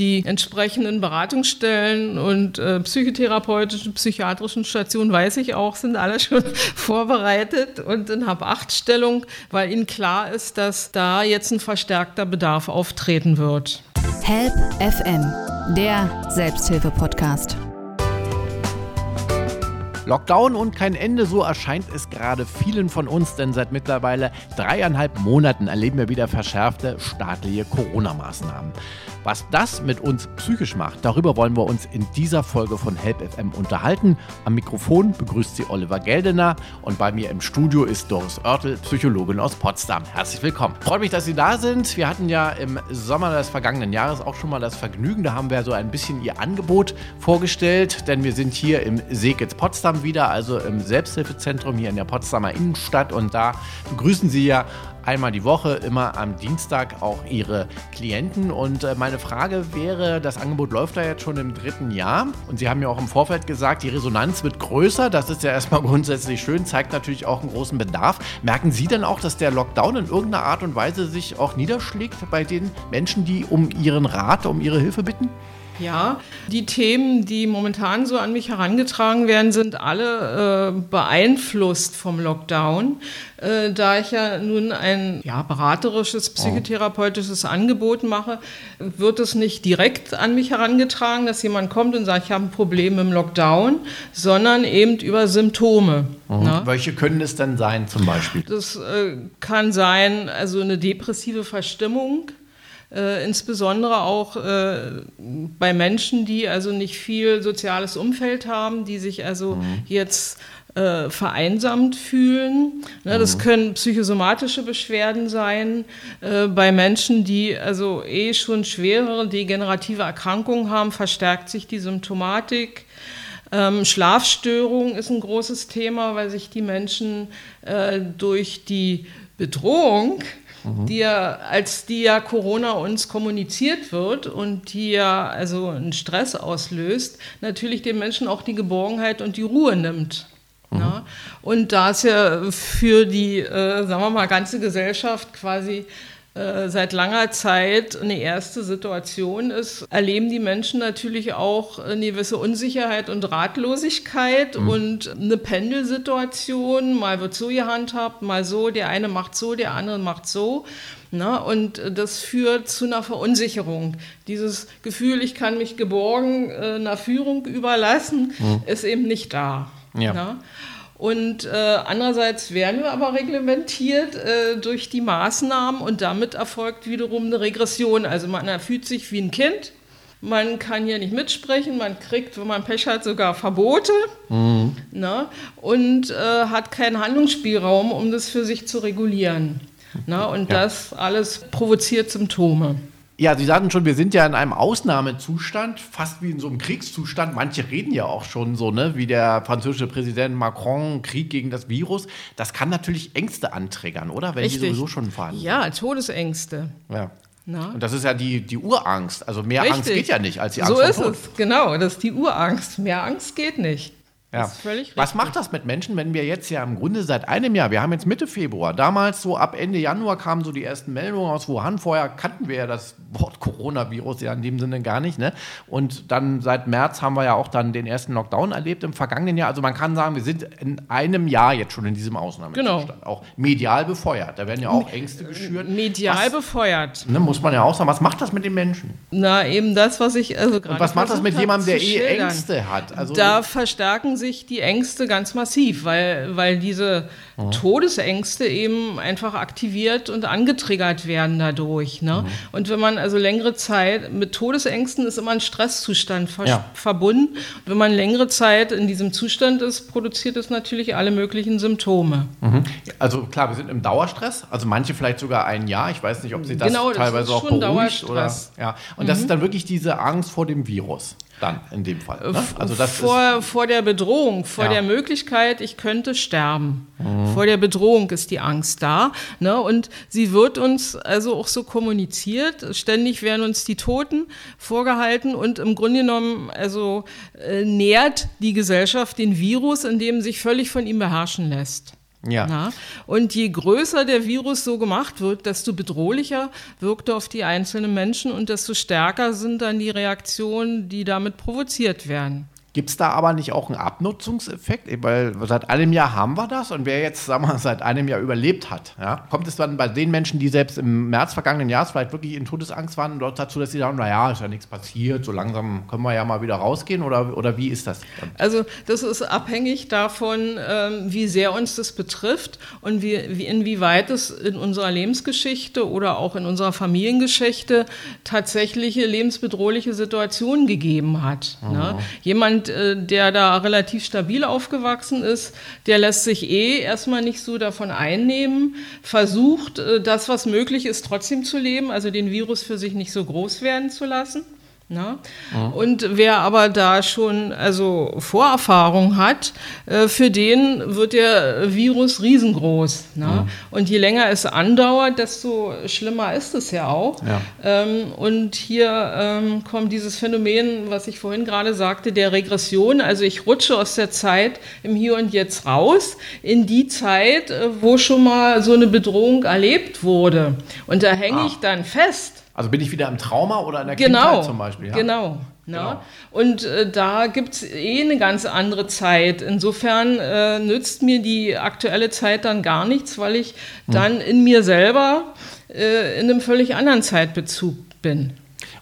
[0.00, 6.42] die entsprechenden Beratungsstellen und äh, psychotherapeutischen, psychiatrischen Stationen, weiß ich auch, sind alle schon
[6.74, 13.36] vorbereitet und in Hab-Acht-Stellung, weil ihnen klar ist, dass da jetzt ein verstärkter Bedarf auftreten
[13.36, 13.82] wird.
[14.22, 15.22] Help FM,
[15.76, 17.56] der Selbsthilfe-Podcast.
[20.06, 25.20] Lockdown und kein Ende, so erscheint es gerade vielen von uns, denn seit mittlerweile dreieinhalb
[25.20, 28.72] Monaten erleben wir wieder verschärfte staatliche Corona-Maßnahmen.
[29.22, 33.18] Was das mit uns psychisch macht, darüber wollen wir uns in dieser Folge von Help
[33.20, 34.16] FM unterhalten.
[34.46, 39.38] Am Mikrofon begrüßt sie Oliver Geldener und bei mir im Studio ist Doris Oertel, Psychologin
[39.38, 40.04] aus Potsdam.
[40.10, 40.74] Herzlich willkommen.
[40.80, 41.98] Freut mich, dass Sie da sind.
[41.98, 45.22] Wir hatten ja im Sommer des vergangenen Jahres auch schon mal das Vergnügen.
[45.22, 49.54] Da haben wir so ein bisschen Ihr Angebot vorgestellt, denn wir sind hier im Seekitz
[49.54, 53.52] Potsdam wieder, also im Selbsthilfezentrum hier in der Potsdamer Innenstadt und da
[53.90, 54.64] begrüßen Sie ja
[55.04, 58.50] einmal die Woche, immer am Dienstag auch ihre Klienten.
[58.50, 62.58] Und äh, meine Frage wäre, das Angebot läuft da jetzt schon im dritten Jahr und
[62.58, 65.10] Sie haben ja auch im Vorfeld gesagt, die Resonanz wird größer.
[65.10, 68.18] Das ist ja erstmal grundsätzlich schön, zeigt natürlich auch einen großen Bedarf.
[68.42, 72.30] Merken Sie denn auch, dass der Lockdown in irgendeiner Art und Weise sich auch niederschlägt
[72.30, 75.28] bei den Menschen, die um ihren Rat, um ihre Hilfe bitten?
[75.80, 82.20] Ja, die Themen, die momentan so an mich herangetragen werden, sind alle äh, beeinflusst vom
[82.20, 82.96] Lockdown.
[83.38, 88.38] Äh, da ich ja nun ein ja, beraterisches, psychotherapeutisches Angebot mache,
[88.78, 92.50] wird es nicht direkt an mich herangetragen, dass jemand kommt und sagt, ich habe ein
[92.50, 93.80] Problem im Lockdown,
[94.12, 96.04] sondern eben über Symptome.
[96.28, 96.42] Mhm.
[96.44, 96.62] Ne?
[96.64, 98.42] Welche können es denn sein zum Beispiel?
[98.42, 102.30] Das äh, kann sein, also eine depressive Verstimmung
[102.92, 109.24] äh, insbesondere auch äh, bei Menschen, die also nicht viel soziales Umfeld haben, die sich
[109.24, 109.82] also mhm.
[109.86, 110.38] jetzt
[110.74, 112.84] äh, vereinsamt fühlen.
[113.04, 113.40] Ne, das mhm.
[113.40, 115.84] können psychosomatische Beschwerden sein
[116.20, 122.86] äh, bei Menschen, die also eh schon schwerere degenerative Erkrankungen haben, verstärkt sich die Symptomatik.
[123.52, 127.28] Ähm, Schlafstörung ist ein großes Thema, weil sich die Menschen
[127.62, 129.06] äh, durch die
[129.38, 130.22] Bedrohung
[130.64, 130.86] mhm.
[130.86, 136.34] die ja, als die ja Corona uns kommuniziert wird und die ja also einen Stress
[136.34, 140.26] auslöst, natürlich den Menschen auch die Geborgenheit und die Ruhe nimmt.
[140.70, 140.78] Mhm.
[140.78, 141.06] Ja?
[141.42, 145.86] Und da es ja für die, äh, sagen wir mal, ganze Gesellschaft quasi
[146.34, 152.36] äh, seit langer Zeit eine erste Situation ist, erleben die Menschen natürlich auch eine gewisse
[152.36, 154.68] Unsicherheit und Ratlosigkeit mhm.
[154.68, 156.96] und eine Pendelsituation.
[156.96, 160.64] Mal wird so gehandhabt, mal so, der eine macht so, der andere macht so.
[161.10, 163.96] Na, und das führt zu einer Verunsicherung.
[164.28, 168.62] Dieses Gefühl, ich kann mich geborgen äh, einer Führung überlassen, mhm.
[168.66, 169.72] ist eben nicht da.
[169.98, 170.12] Ja.
[170.12, 170.38] Na?
[171.00, 177.24] Und äh, andererseits werden wir aber reglementiert äh, durch die Maßnahmen und damit erfolgt wiederum
[177.24, 178.04] eine Regression.
[178.04, 179.72] Also man fühlt sich wie ein Kind,
[180.20, 183.94] man kann hier nicht mitsprechen, man kriegt, wenn man Pech hat, sogar Verbote
[184.28, 184.76] mhm.
[184.90, 185.28] ne?
[185.56, 189.62] und äh, hat keinen Handlungsspielraum, um das für sich zu regulieren.
[190.06, 190.28] Ne?
[190.28, 190.64] Und ja.
[190.64, 192.76] das alles provoziert Symptome.
[193.20, 196.56] Ja, Sie sagten schon, wir sind ja in einem Ausnahmezustand, fast wie in so einem
[196.56, 197.34] Kriegszustand.
[197.34, 201.68] Manche reden ja auch schon so, ne, wie der französische Präsident Macron, Krieg gegen das
[201.68, 202.06] Virus.
[202.36, 204.34] Das kann natürlich Ängste anträgern, oder?
[204.34, 204.62] Wenn Richtig.
[204.62, 205.38] die sowieso schon fahren.
[205.38, 206.70] Ja, Todesängste.
[206.88, 207.10] Ja.
[207.44, 207.72] Na?
[207.72, 209.28] Und das ist ja die, die Urangst.
[209.28, 209.76] Also mehr Richtig.
[209.76, 211.12] Angst geht ja nicht als die Angst So ist Tod.
[211.12, 211.76] es, genau.
[211.76, 212.78] Das ist die Urangst.
[212.78, 213.92] Mehr Angst geht nicht.
[214.32, 214.48] Ja.
[214.94, 217.82] Was macht das mit Menschen, wenn wir jetzt ja im Grunde seit einem Jahr, wir
[217.82, 221.48] haben jetzt Mitte Februar, damals so ab Ende Januar kamen so die ersten Meldungen aus
[221.48, 221.78] Wuhan.
[221.78, 225.18] Vorher kannten wir ja das Wort Coronavirus ja in dem Sinne gar nicht.
[225.18, 225.32] Ne?
[225.66, 229.36] Und dann seit März haben wir ja auch dann den ersten Lockdown erlebt im vergangenen
[229.36, 229.48] Jahr.
[229.48, 232.86] Also man kann sagen, wir sind in einem Jahr jetzt schon in diesem Ausnahmezustand.
[232.86, 233.04] Genau.
[233.04, 234.38] Auch medial befeuert.
[234.38, 235.68] Da werden ja auch Ängste geschürt.
[235.68, 237.04] Medial was, befeuert.
[237.08, 237.90] Ne, muss man ja auch sagen.
[237.90, 238.94] Was macht das mit den Menschen?
[239.10, 240.74] Na, eben das, was ich also gerade.
[240.74, 242.96] Und was macht das mit jemandem, der eh Ängste hat?
[242.96, 247.50] Also, da verstärken sich die Ängste ganz massiv, weil, weil diese mhm.
[247.50, 252.02] Todesängste eben einfach aktiviert und angetriggert werden dadurch.
[252.02, 252.22] Ne?
[252.22, 252.28] Mhm.
[252.52, 256.64] Und wenn man also längere Zeit mit Todesängsten ist immer ein Stresszustand ver ja.
[256.74, 257.34] verbunden.
[257.34, 262.28] Und wenn man längere Zeit in diesem Zustand ist, produziert es natürlich alle möglichen Symptome.
[262.40, 262.62] Mhm.
[263.00, 265.90] Also klar, wir sind im Dauerstress, also manche vielleicht sogar ein Jahr.
[265.90, 268.76] Ich weiß nicht, ob Sie das genau, teilweise das auch beruhigt oder ja.
[268.96, 269.28] Und das ist mhm.
[269.28, 272.32] dann wirklich diese Angst vor dem Virus dann in dem Fall.
[272.32, 272.44] Ne?
[272.56, 274.70] Also das vor, vor der Bedrohung, vor ja.
[274.70, 276.86] der Möglichkeit, ich könnte sterben.
[276.98, 277.34] Mhm.
[277.34, 279.12] Vor der Bedrohung ist die Angst da.
[279.38, 279.60] Ne?
[279.60, 282.76] Und sie wird uns also auch so kommuniziert.
[282.76, 284.26] Ständig werden uns die Toten
[284.58, 287.04] vorgehalten und im Grunde genommen also
[287.38, 291.94] äh, nährt die Gesellschaft den Virus, indem sich völlig von ihm beherrschen lässt.
[292.28, 292.46] Ja.
[292.46, 292.72] Na?
[293.06, 297.94] Und je größer der Virus so gemacht wird, desto bedrohlicher wirkt er auf die einzelnen
[297.94, 302.48] Menschen und desto stärker sind dann die Reaktionen, die damit provoziert werden.
[302.72, 304.88] Gibt es da aber nicht auch einen Abnutzungseffekt?
[305.02, 308.20] Weil seit einem Jahr haben wir das und wer jetzt, sagen wir, seit einem Jahr
[308.20, 311.90] überlebt hat, ja, kommt es dann bei den Menschen, die selbst im März vergangenen Jahres
[311.90, 315.24] vielleicht wirklich in Todesangst waren, dort dazu, dass sie sagen, naja, ist ja nichts passiert,
[315.24, 318.02] so langsam können wir ja mal wieder rausgehen oder, oder wie ist das?
[318.38, 324.10] Also das ist abhängig davon, ähm, wie sehr uns das betrifft und wie, wie, inwieweit
[324.10, 327.86] es in unserer Lebensgeschichte oder auch in unserer Familiengeschichte
[328.22, 331.58] tatsächliche lebensbedrohliche Situationen gegeben hat.
[331.62, 331.72] Mhm.
[331.72, 331.98] Ne?
[332.22, 335.54] Jemand jemand, äh, der da relativ stabil aufgewachsen ist,
[335.86, 341.04] der lässt sich eh erstmal nicht so davon einnehmen, versucht, äh, das, was möglich ist,
[341.04, 344.44] trotzdem zu leben, also den Virus für sich nicht so groß werden zu lassen.
[344.92, 345.18] Ne?
[345.54, 345.66] Ja.
[345.68, 349.52] Und wer aber da schon also Vorerfahrung hat,
[349.86, 353.04] äh, für den wird der Virus riesengroß.
[353.14, 353.24] Ne?
[353.24, 353.46] Ja.
[353.70, 357.22] Und je länger es andauert, desto schlimmer ist es ja auch.
[357.22, 357.40] Ja.
[357.62, 363.00] Ähm, und hier ähm, kommt dieses Phänomen, was ich vorhin gerade sagte, der Regression.
[363.00, 367.68] Also ich rutsche aus der Zeit im Hier und Jetzt raus in die Zeit, äh,
[367.80, 370.56] wo schon mal so eine Bedrohung erlebt wurde.
[370.88, 371.46] Und da hänge ah.
[371.46, 372.39] ich dann fest.
[372.54, 374.88] Also bin ich wieder im Trauma oder in der genau, Kindheit zum Beispiel?
[374.88, 374.94] Ja?
[374.94, 375.38] Genau.
[375.66, 375.76] Ne?
[375.76, 376.00] Genau.
[376.32, 379.40] Und äh, da gibt es eh eine ganz andere Zeit.
[379.40, 383.54] Insofern äh, nützt mir die aktuelle Zeit dann gar nichts, weil ich
[383.86, 383.94] hm.
[383.94, 385.34] dann in mir selber
[385.68, 388.32] äh, in einem völlig anderen Zeitbezug bin.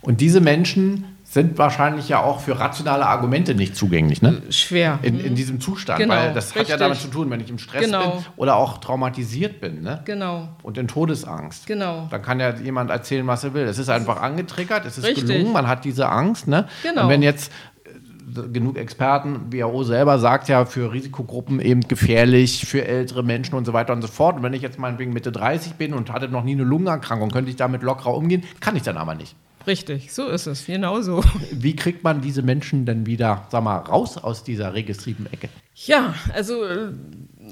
[0.00, 4.22] Und diese Menschen sind wahrscheinlich ja auch für rationale Argumente nicht zugänglich.
[4.22, 4.40] Ne?
[4.48, 4.98] Schwer.
[5.02, 6.62] In, in diesem Zustand, genau, weil das richtig.
[6.62, 8.12] hat ja damit zu tun, wenn ich im Stress genau.
[8.12, 9.82] bin oder auch traumatisiert bin.
[9.82, 10.00] Ne?
[10.06, 10.48] Genau.
[10.62, 11.66] Und in Todesangst.
[11.66, 12.08] Genau.
[12.10, 13.64] Dann kann ja jemand erzählen, was er will.
[13.64, 15.26] Es ist einfach angetriggert, es ist richtig.
[15.26, 16.48] gelungen, man hat diese Angst.
[16.48, 16.66] Ne?
[16.82, 17.02] Genau.
[17.02, 17.52] Und wenn jetzt
[17.84, 23.66] äh, genug Experten, WHO selber sagt ja, für Risikogruppen eben gefährlich, für ältere Menschen und
[23.66, 24.36] so weiter und so fort.
[24.36, 27.50] Und wenn ich jetzt meinetwegen Mitte 30 bin und hatte noch nie eine Lungenerkrankung, könnte
[27.50, 29.36] ich damit lockerer umgehen, kann ich dann aber nicht.
[29.69, 31.23] Richtig, so ist es, genau so.
[31.53, 35.50] Wie kriegt man diese Menschen denn wieder, sag mal, raus aus dieser registrierten Ecke?
[35.75, 36.88] Ja, also äh,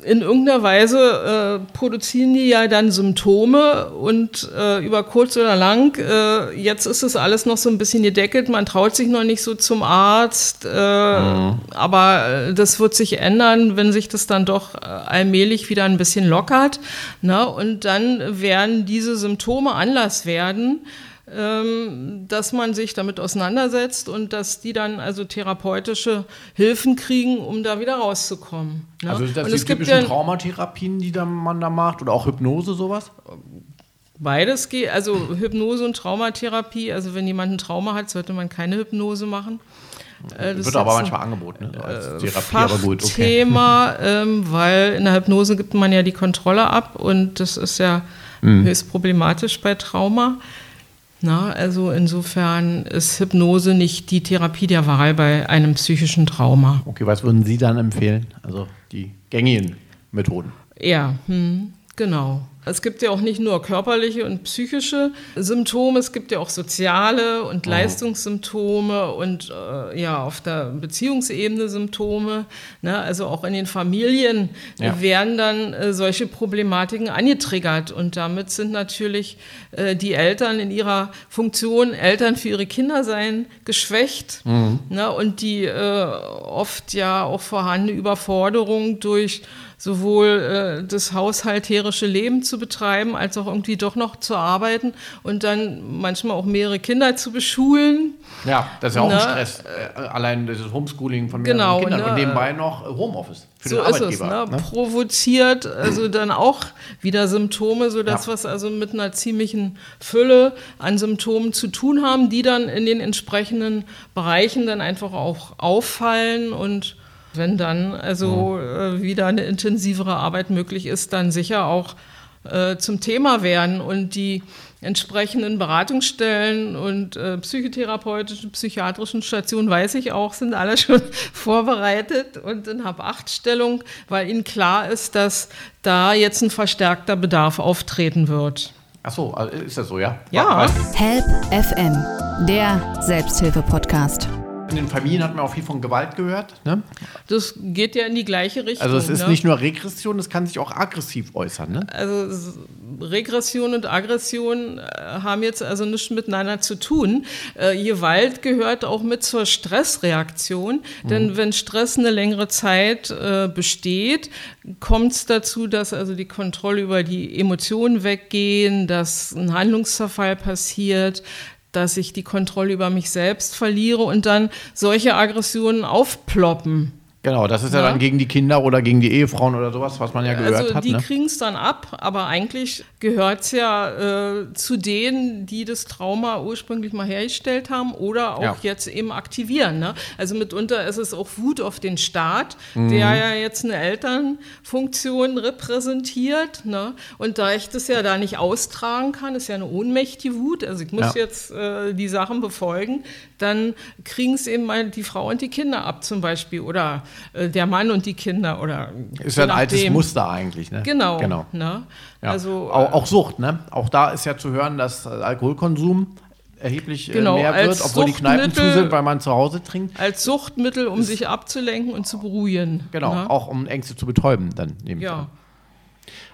[0.03, 5.95] in irgendeiner Weise äh, produzieren die ja dann Symptome und äh, über kurz oder lang,
[5.99, 9.43] äh, jetzt ist es alles noch so ein bisschen gedeckelt, man traut sich noch nicht
[9.43, 11.61] so zum Arzt, äh, mhm.
[11.75, 16.27] aber äh, das wird sich ändern, wenn sich das dann doch allmählich wieder ein bisschen
[16.27, 16.81] lockert.
[17.21, 17.47] Ne?
[17.47, 20.81] Und dann werden diese Symptome Anlass werden,
[21.27, 26.25] dass man sich damit auseinandersetzt und dass die dann also therapeutische
[26.55, 28.87] Hilfen kriegen, um da wieder rauszukommen.
[29.03, 29.11] Ne?
[29.11, 33.11] Also das die typischen ja, Traumatherapien, die man da macht oder auch Hypnose sowas?
[34.19, 36.93] Beides geht, also Hypnose und Traumatherapie.
[36.93, 39.59] Also wenn jemand ein Trauma hat, sollte man keine Hypnose machen.
[40.39, 41.85] Äh, das wird aber manchmal angeboten, ne?
[41.85, 43.05] als äh, Therapie, aber gut.
[43.05, 43.15] Okay.
[43.15, 47.79] Thema, ähm, weil in der Hypnose gibt man ja die Kontrolle ab und das ist
[47.79, 48.03] ja
[48.43, 48.65] mhm.
[48.65, 50.39] höchst problematisch bei Trauma.
[51.23, 56.83] Na, also insofern ist Hypnose nicht die Therapie der Wahl bei einem psychischen Trauma.
[56.85, 58.27] Okay, was würden Sie dann empfehlen?
[58.43, 59.77] Also die gängigen
[60.13, 60.53] Methoden.
[60.81, 62.43] Ja, hm, genau.
[62.69, 67.45] Es gibt ja auch nicht nur körperliche und psychische Symptome, es gibt ja auch soziale
[67.45, 67.73] und mhm.
[67.73, 72.47] Leistungssymptome und äh, ja, auf der Beziehungsebene Symptome.
[72.83, 72.99] Ne?
[72.99, 75.01] Also auch in den Familien ja.
[75.01, 79.39] werden dann äh, solche Problematiken angetriggert und damit sind natürlich
[79.71, 84.81] äh, die Eltern in ihrer Funktion, Eltern für ihre Kinder sein, geschwächt mhm.
[84.89, 85.13] ne?
[85.13, 86.05] und die äh,
[86.43, 89.43] oft ja auch vorhandene Überforderung durch
[89.79, 90.27] sowohl
[90.83, 96.01] äh, das haushalterische Leben zu betreiben, als auch irgendwie doch noch zu arbeiten und dann
[96.01, 98.15] manchmal auch mehrere Kinder zu beschulen.
[98.47, 99.15] Ja, das ist ja auch ne?
[99.15, 99.63] ein Stress.
[99.97, 102.07] Äh, allein das Homeschooling von mehreren genau, Kindern ne?
[102.07, 104.11] und nebenbei noch Homeoffice für so den Arbeitgeber.
[104.11, 104.57] Ist es, ne?
[104.57, 104.63] Ne?
[104.63, 106.65] Provoziert also dann auch
[107.03, 108.35] wieder Symptome, so dass ja.
[108.35, 113.01] wir also mit einer ziemlichen Fülle an Symptomen zu tun haben, die dann in den
[113.01, 116.97] entsprechenden Bereichen dann einfach auch auffallen und
[117.37, 121.95] wenn dann also äh, wieder eine intensivere Arbeit möglich ist, dann sicher auch
[122.45, 124.43] äh, zum Thema werden und die
[124.81, 131.03] entsprechenden Beratungsstellen und äh, psychotherapeutischen, psychiatrischen Stationen, weiß ich auch, sind alle schon
[131.33, 135.49] vorbereitet und in Hab-Acht-Stellung, weil ihnen klar ist, dass
[135.83, 138.73] da jetzt ein verstärkter Bedarf auftreten wird.
[139.03, 140.19] Ach so, also ist das so, ja?
[140.31, 140.67] Ja.
[140.95, 141.95] Help FM,
[142.47, 144.29] der Selbsthilfe-Podcast.
[144.71, 146.55] In den Familien hat man auch viel von Gewalt gehört.
[146.65, 146.83] Ne?
[147.29, 148.85] Das geht ja in die gleiche Richtung.
[148.85, 149.29] Also es ist ne?
[149.29, 151.71] nicht nur Regression, es kann sich auch aggressiv äußern.
[151.73, 151.87] Ne?
[151.93, 152.53] Also
[153.01, 154.83] Regression und Aggression äh,
[155.23, 157.27] haben jetzt also nichts miteinander zu tun.
[157.55, 161.09] Äh, Gewalt gehört auch mit zur Stressreaktion, mhm.
[161.09, 164.31] denn wenn Stress eine längere Zeit äh, besteht,
[164.81, 171.23] kommt es dazu, dass also die Kontrolle über die Emotionen weggehen, dass ein Handlungszerfall passiert,
[171.77, 176.93] dass ich die Kontrolle über mich selbst verliere und dann solche Aggressionen aufploppen.
[177.27, 179.99] Genau, das ist ja, ja, dann gegen die Kinder oder gegen die Ehefrauen oder sowas,
[179.99, 180.85] was man ja gehört also hat.
[180.85, 180.99] Die ne?
[180.99, 186.41] kriegen es dann ab, aber eigentlich gehört es ja äh, zu denen, die das Trauma
[186.41, 188.57] ursprünglich mal hergestellt haben oder auch ja.
[188.63, 189.81] jetzt eben aktivieren.
[189.81, 189.95] Ne?
[190.17, 192.91] Also mitunter ist es auch Wut auf den Staat, mhm.
[192.91, 196.65] der ja jetzt eine Elternfunktion repräsentiert.
[196.65, 196.95] Ne?
[197.19, 200.85] Und da ich das ja da nicht austragen kann, ist ja eine ohnmächtige Wut, also
[200.85, 201.23] ich muss ja.
[201.23, 203.03] jetzt äh, die Sachen befolgen,
[203.39, 207.49] dann kriegen es eben mal die Frau und die Kinder ab zum Beispiel oder äh,
[207.49, 208.91] der Mann und die Kinder oder
[209.23, 210.83] ist ja ein altes Muster eigentlich, ne?
[210.85, 211.19] Genau.
[211.19, 211.47] genau.
[211.53, 211.83] Ne?
[212.23, 212.31] Ja.
[212.31, 213.61] Also auch, auch, Sucht, ne?
[213.71, 216.17] Auch da ist ja zu hören, dass Alkoholkonsum
[216.59, 219.99] erheblich äh, genau, mehr wird, obwohl die Kneipen zu sind, weil man zu Hause trinkt.
[220.01, 222.89] Als Suchtmittel, um sich abzulenken und zu beruhigen.
[222.93, 223.31] Genau, ne?
[223.31, 225.29] auch um Ängste zu betäuben, dann nehme ich ja.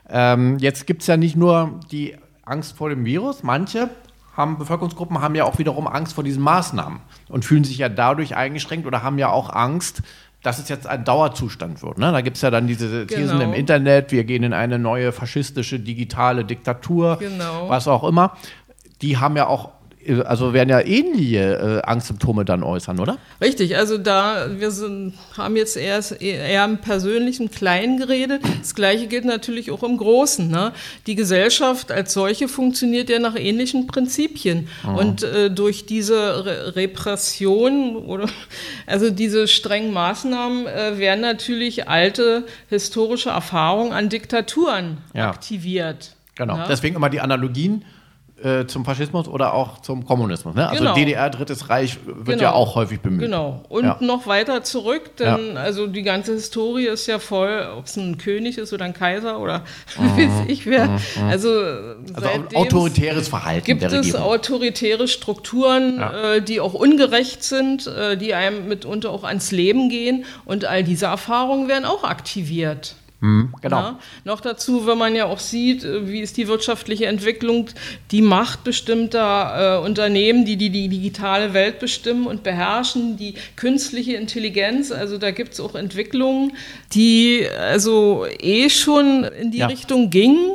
[0.09, 3.89] Ähm, jetzt gibt es ja nicht nur die Angst vor dem Virus, manche
[4.37, 8.35] haben Bevölkerungsgruppen haben ja auch wiederum Angst vor diesen Maßnahmen und fühlen sich ja dadurch
[8.35, 10.03] eingeschränkt oder haben ja auch Angst,
[10.43, 11.99] dass es jetzt ein Dauerzustand wird.
[11.99, 12.11] Ne?
[12.11, 13.51] Da gibt es ja dann diese Thesen genau.
[13.51, 17.69] im Internet, wir gehen in eine neue faschistische digitale Diktatur, genau.
[17.69, 18.37] was auch immer.
[19.03, 19.71] Die haben ja auch
[20.25, 23.19] also werden ja ähnliche äh, Angstsymptome dann äußern, oder?
[23.41, 28.43] Richtig, also da wir sind, haben jetzt eher, eher im persönlichen Kleinen geredet.
[28.61, 30.49] Das Gleiche gilt natürlich auch im Großen.
[30.49, 30.73] Ne?
[31.07, 34.69] Die Gesellschaft als solche funktioniert ja nach ähnlichen Prinzipien.
[34.83, 34.95] Mhm.
[34.95, 38.29] Und äh, durch diese Re Repression oder
[38.87, 45.31] also diese strengen Maßnahmen äh, werden natürlich alte historische Erfahrungen an Diktaturen ja.
[45.31, 46.17] aktiviert.
[46.35, 46.67] Genau, ja?
[46.67, 47.85] deswegen immer die Analogien
[48.45, 50.55] äh, zum Faschismus oder auch zum Kommunismus.
[50.55, 50.69] Ne?
[50.69, 50.95] Also genau.
[50.95, 52.43] DDR, Drittes Reich wird genau.
[52.43, 53.21] ja auch häufig bemüht.
[53.21, 53.63] Genau.
[53.69, 53.97] Und ja.
[54.01, 55.61] noch weiter zurück, denn ja.
[55.61, 59.39] also die ganze Historie ist ja voll, ob es ein König ist oder ein Kaiser
[59.39, 59.63] oder
[59.99, 60.17] mhm.
[60.17, 60.89] weiß ich wer.
[60.89, 60.99] Mhm.
[61.29, 61.51] Also,
[62.15, 63.65] also autoritäres Verhalten.
[63.65, 66.35] Gibt es autoritäre Strukturen, ja.
[66.35, 70.85] äh, die auch ungerecht sind, äh, die einem mitunter auch ans Leben gehen und all
[70.85, 72.97] diese Erfahrungen werden auch aktiviert.
[73.23, 73.77] Mhm, genau.
[73.77, 77.71] Ja, noch dazu, wenn man ja auch sieht, äh, wie ist die wirtschaftliche Entwicklung,
[78.11, 84.15] die Macht bestimmter äh, Unternehmen, die, die die digitale Welt bestimmen und beherrschen, die künstliche
[84.15, 86.55] Intelligenz, also da gibt es auch Entwicklungen,
[86.95, 89.69] die also eh schon in die ja.
[89.69, 90.55] Richtung gingen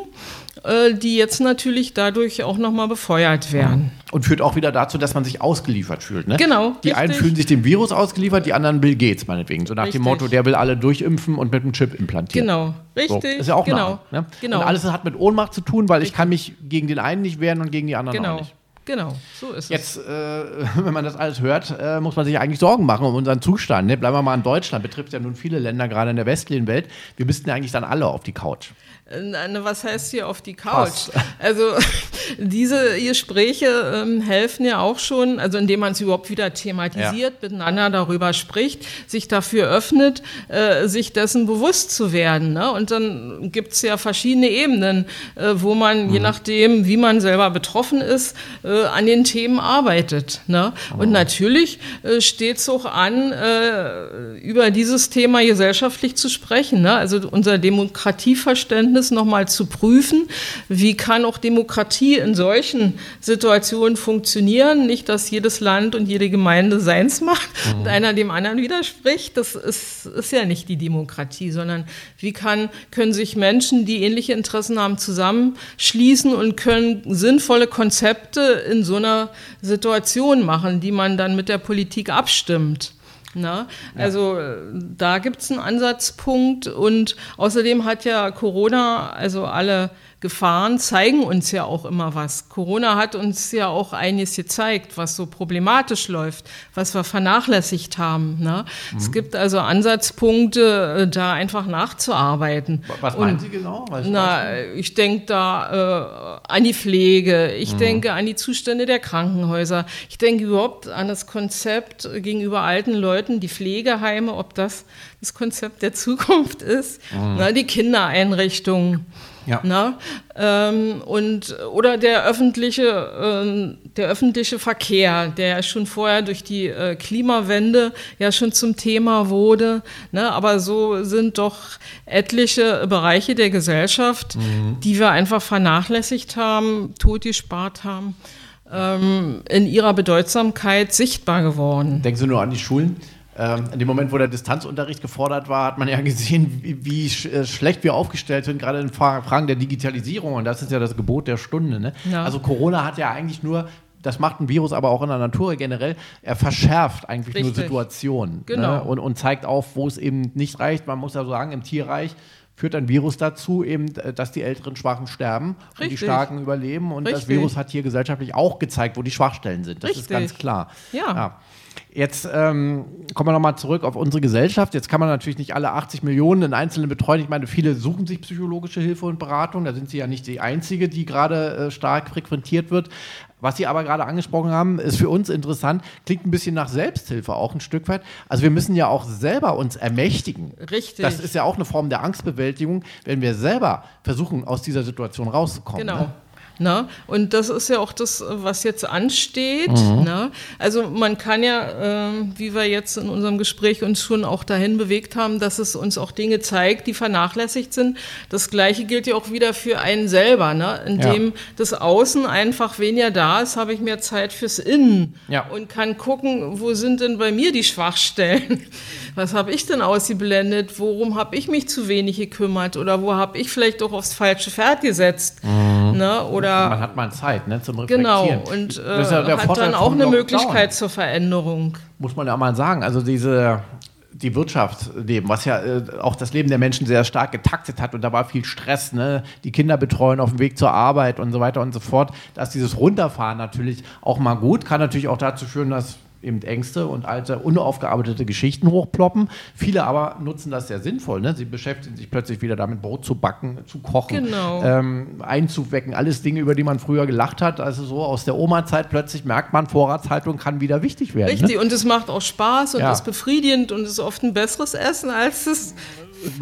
[0.66, 3.92] äh, die jetzt natürlich dadurch auch nochmal befeuert werden.
[4.12, 6.30] Und führt auch wieder dazu, dass man sich ausgeliefert fühlt.
[6.30, 6.38] Ne?
[6.38, 6.78] Genau.
[6.84, 6.96] Die richtig.
[6.96, 9.66] einen fühlen sich dem Virus ausgeliefert, die anderen Bill Gates meinetwegen.
[9.66, 10.02] So nach richtig.
[10.02, 12.48] dem Motto, der will alle durchimpfen und mit einem Chip implantieren.
[12.48, 13.34] Genau, richtig.
[13.34, 13.40] So.
[13.40, 14.00] ist ja auch genau.
[14.12, 14.26] Nah, ne?
[14.40, 14.60] genau.
[14.60, 16.14] Und alles hat mit Ohnmacht zu tun, weil richtig.
[16.14, 18.36] ich kann mich gegen den einen nicht wehren und gegen die anderen genau.
[18.36, 18.54] auch nicht.
[18.88, 20.06] Genau, so ist Jetzt, es.
[20.06, 23.16] Jetzt, äh, wenn man das alles hört, äh, muss man sich eigentlich Sorgen machen um
[23.16, 23.86] unseren Zustand.
[23.86, 23.98] Ne?
[23.98, 26.88] Bleiben wir mal in Deutschland, betrifft ja nun viele Länder, gerade in der westlichen Welt.
[27.18, 28.70] Wir müssten ja eigentlich dann alle auf die Couch.
[29.10, 30.90] Äh, was heißt hier auf die Couch?
[30.90, 31.12] Fast.
[31.40, 31.62] Also
[32.40, 37.50] diese Gespräche ähm, helfen ja auch schon, also indem man es überhaupt wieder thematisiert, ja.
[37.50, 42.54] miteinander darüber spricht, sich dafür öffnet, äh, sich dessen bewusst zu werden.
[42.54, 42.72] Ne?
[42.72, 46.14] Und dann gibt es ja verschiedene Ebenen, äh, wo man, mhm.
[46.14, 50.42] je nachdem, wie man selber betroffen ist, äh, an den Themen arbeitet.
[50.48, 50.74] Ne?
[50.94, 51.00] Mhm.
[51.00, 56.82] Und natürlich äh, steht es auch an, äh, über dieses Thema gesellschaftlich zu sprechen.
[56.82, 56.94] Ne?
[56.94, 60.28] Also unser Demokratieverständnis Verständnis nochmal zu prüfen,
[60.70, 64.88] wie kann auch Demokratie in solchen Situationen funktionieren.
[64.88, 67.82] Nicht, dass jedes Land und jede Gemeinde seins macht mhm.
[67.82, 69.38] und einer dem anderen widerspricht.
[69.38, 71.86] Das ist, ist ja nicht die Demokratie, sondern
[72.20, 78.84] wie kann, können sich Menschen, die ähnliche Interessen haben, zusammenschließen und können sinnvolle Konzepte in
[78.84, 79.30] so einer
[79.62, 82.94] Situation machen, die man dann mit der Politik abstimmt.
[83.38, 83.68] Na?
[83.96, 84.04] Ja.
[84.04, 84.38] Also
[84.72, 91.52] da gibt es einen Ansatzpunkt und außerdem hat ja Corona also alle Gefahren zeigen uns
[91.52, 92.50] ja auch immer was.
[92.50, 98.38] Corona hat uns ja auch einiges gezeigt, was so problematisch läuft, was wir vernachlässigt haben.
[98.40, 98.66] Ne?
[98.92, 98.98] Mhm.
[98.98, 102.84] Es gibt also Ansatzpunkte, äh, da einfach nachzuarbeiten.
[103.00, 103.86] Was meinen Und, Sie genau?
[103.90, 107.78] Weiß na, ich denke da äh, an die Pflege, ich mhm.
[107.78, 113.40] denke an die Zustände der Krankenhäuser, ich denke überhaupt an das Konzept gegenüber alten Leuten,
[113.40, 114.86] die Pflegeheime, ob das
[115.20, 117.36] das Konzept der Zukunft ist, mhm.
[117.38, 119.06] na, die Kindereinrichtungen.
[119.48, 119.62] Ja.
[119.64, 119.98] Na?
[120.36, 126.96] Ähm, und, oder der öffentliche, äh, der öffentliche Verkehr, der schon vorher durch die äh,
[126.96, 129.82] Klimawende ja schon zum Thema wurde.
[130.12, 130.32] Ne?
[130.32, 131.58] Aber so sind doch
[132.06, 134.80] etliche Bereiche der Gesellschaft, mhm.
[134.84, 138.16] die wir einfach vernachlässigt haben, totgespart haben,
[138.72, 142.02] ähm, in ihrer Bedeutsamkeit sichtbar geworden.
[142.02, 142.98] Denken Sie nur an die Schulen?
[143.38, 147.10] Ähm, in dem Moment, wo der Distanzunterricht gefordert war, hat man ja gesehen, wie, wie
[147.10, 150.34] sch äh, schlecht wir aufgestellt sind, gerade in Fragen der Digitalisierung.
[150.34, 151.80] Und das ist ja das Gebot der Stunde.
[151.80, 151.94] Ne?
[152.12, 152.24] Ja.
[152.24, 153.68] Also Corona hat ja eigentlich nur
[154.04, 157.56] das macht ein Virus aber auch in der Natur generell, er verschärft eigentlich Richtig.
[157.56, 158.44] nur Situationen ne?
[158.46, 158.76] genau.
[158.76, 158.84] ne?
[158.84, 160.88] und, und zeigt auf, wo es eben nicht reicht.
[160.88, 162.16] Man muss ja sagen, im Tierreich
[162.56, 165.84] führt ein Virus dazu, eben, dass die älteren Schwachen sterben Richtig.
[165.84, 166.92] und die Starken überleben.
[166.92, 167.24] Und Richtig.
[167.24, 169.84] das Virus hat hier gesellschaftlich auch gezeigt, wo die Schwachstellen sind.
[169.84, 170.70] Das ist ganz klar.
[170.92, 171.14] ja.
[171.14, 171.40] ja.
[171.98, 172.86] Jetzt ähm,
[173.16, 174.76] kommen wir nochmal zurück auf unsere Gesellschaft.
[174.76, 177.20] Jetzt kann man natürlich nicht alle 80 Millionen in Einzelnen betreuen.
[177.22, 179.66] Ich meine, viele suchen sich psychologische Hilfe und Beratung.
[179.66, 182.90] Da sind sie ja nicht die Einzige, die gerade äh, stark frequentiert wird.
[183.42, 187.34] Was Sie aber gerade angesprochen haben, ist für uns interessant, klingt ein bisschen nach Selbsthilfe
[187.34, 188.04] auch ein Stück weit.
[188.30, 190.54] Also wir müssen ja auch selber uns ermächtigen.
[190.70, 191.04] Richtig.
[191.04, 195.30] Das ist ja auch eine Form der Angstbewältigung, wenn wir selber versuchen, aus dieser Situation
[195.30, 195.88] rauszukommen.
[195.88, 196.00] Genau.
[196.00, 196.14] Ne?
[196.60, 196.88] Ne?
[197.06, 199.70] Und das ist ja auch das, was jetzt ansteht.
[199.70, 200.04] Mhm.
[200.04, 200.32] Ne?
[200.58, 204.78] Also man kann ja, äh, wie wir jetzt in unserem Gespräch uns schon auch dahin
[204.78, 207.98] bewegt haben, dass es uns auch Dinge zeigt, die vernachlässigt sind.
[208.30, 210.54] Das Gleiche gilt ja auch wieder für einen selber.
[210.54, 210.82] Ne?
[210.86, 211.34] Indem ja.
[211.58, 215.46] das Außen einfach weniger da ist, habe ich mehr Zeit fürs Innen ja.
[215.48, 218.66] und kann gucken, wo sind denn bei mir die Schwachstellen?
[219.16, 220.80] Was habe ich denn ausgeblendet?
[220.80, 222.78] Worum habe ich mich zu wenig gekümmert?
[222.78, 225.44] Oder wo habe ich vielleicht auch aufs falsche Pferd gesetzt?
[225.44, 225.98] Mhm.
[225.98, 226.24] Ne?
[226.28, 228.04] Oder oder man hat mal Zeit ne, zum Reflektieren.
[228.04, 231.78] Genau, und äh, ja hat dann auch eine Möglichkeit zur Veränderung.
[232.00, 232.84] Muss man ja mal sagen.
[232.84, 233.62] Also diese
[234.18, 237.94] die Wirtschaft leben, was ja äh, auch das Leben der Menschen sehr stark getaktet hat
[237.94, 239.24] und da war viel Stress, ne?
[239.44, 242.12] die Kinder betreuen auf dem Weg zur Arbeit und so weiter und so fort.
[242.34, 246.42] Da ist dieses Runterfahren natürlich auch mal gut, kann natürlich auch dazu führen, dass eben
[246.42, 249.30] Ängste und alte, unaufgearbeitete Geschichten hochploppen.
[249.56, 251.22] Viele aber nutzen das sehr sinnvoll.
[251.22, 251.36] Ne?
[251.36, 254.64] Sie beschäftigen sich plötzlich wieder damit, Brot zu backen, zu kochen, genau.
[254.64, 255.94] ähm, einzuwecken.
[255.94, 257.60] Alles Dinge, über die man früher gelacht hat.
[257.60, 261.30] Also so aus der Oma-Zeit plötzlich merkt man, Vorratshaltung kann wieder wichtig werden.
[261.30, 261.62] Richtig, ne?
[261.62, 262.92] und es macht auch Spaß und ja.
[262.92, 265.46] ist befriedigend und ist oft ein besseres Essen als